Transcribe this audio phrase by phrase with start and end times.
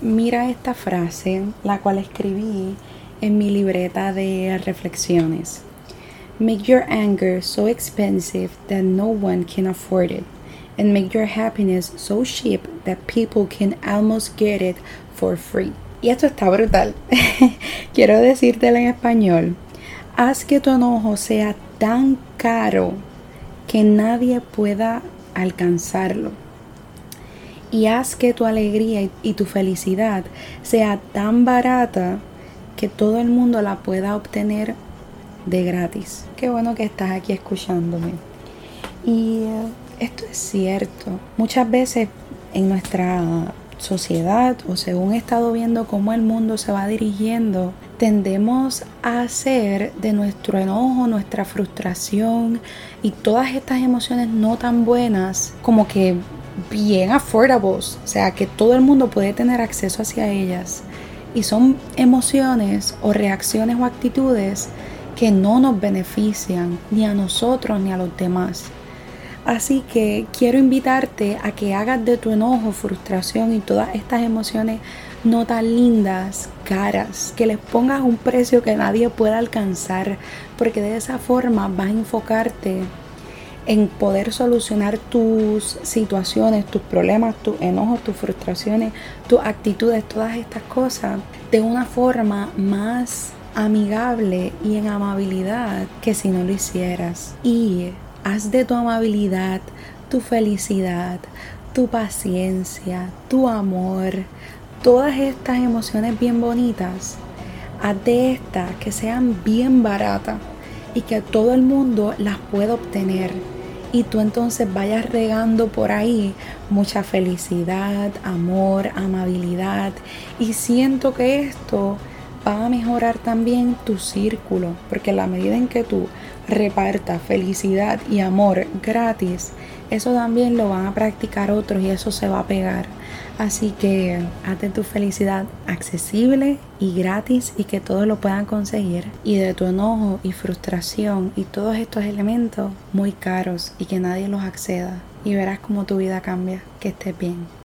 [0.00, 2.76] mira esta frase, la cual escribí
[3.20, 5.62] en mi libreta de reflexiones.
[6.38, 10.24] Make your anger so expensive that no one can afford it,
[10.78, 14.76] and make your happiness so cheap that people can almost get it
[15.14, 15.72] for free.
[16.00, 16.94] Y esto está brutal.
[17.92, 19.56] Quiero decírtelo en español.
[20.16, 22.92] Haz que tu enojo sea tan caro
[23.66, 25.02] que nadie pueda
[25.34, 26.30] alcanzarlo.
[27.70, 30.24] Y haz que tu alegría y tu felicidad
[30.62, 32.18] sea tan barata
[32.76, 34.74] que todo el mundo la pueda obtener
[35.46, 36.24] de gratis.
[36.36, 38.12] Qué bueno que estás aquí escuchándome.
[39.04, 39.62] Y eh,
[40.00, 41.18] esto es cierto.
[41.36, 42.08] Muchas veces
[42.54, 48.84] en nuestra sociedad o según he estado viendo cómo el mundo se va dirigiendo, tendemos
[49.02, 52.60] a hacer de nuestro enojo, nuestra frustración
[53.02, 56.16] y todas estas emociones no tan buenas como que
[56.70, 60.82] bien affordables, o sea, que todo el mundo puede tener acceso hacia ellas.
[61.34, 64.68] Y son emociones o reacciones o actitudes
[65.16, 68.64] que no nos benefician ni a nosotros ni a los demás.
[69.44, 74.80] Así que quiero invitarte a que hagas de tu enojo, frustración y todas estas emociones
[75.24, 80.18] no tan lindas, caras, que les pongas un precio que nadie pueda alcanzar,
[80.56, 82.82] porque de esa forma vas a enfocarte
[83.68, 88.94] en poder solucionar tus situaciones, tus problemas, tus enojos, tus frustraciones,
[89.28, 91.20] tus actitudes, todas estas cosas
[91.52, 97.34] de una forma más amigable y en amabilidad que si no lo hicieras.
[97.42, 97.90] Y
[98.24, 99.60] haz de tu amabilidad,
[100.08, 101.20] tu felicidad,
[101.74, 104.14] tu paciencia, tu amor,
[104.82, 107.18] todas estas emociones bien bonitas,
[107.82, 110.38] haz de estas que sean bien baratas
[110.94, 113.57] y que todo el mundo las pueda obtener.
[113.92, 116.34] Y tú entonces vayas regando por ahí
[116.68, 119.92] mucha felicidad, amor, amabilidad.
[120.38, 121.96] Y siento que esto
[122.48, 126.08] va a mejorar también tu círculo, porque la medida en que tú
[126.48, 129.52] repartas felicidad y amor gratis,
[129.90, 132.86] eso también lo van a practicar otros y eso se va a pegar.
[133.38, 139.04] Así que hazte tu felicidad accesible y gratis y que todos lo puedan conseguir.
[139.24, 144.28] Y de tu enojo y frustración y todos estos elementos muy caros y que nadie
[144.28, 145.00] los acceda.
[145.24, 146.62] Y verás cómo tu vida cambia.
[146.80, 147.48] Que estés bien.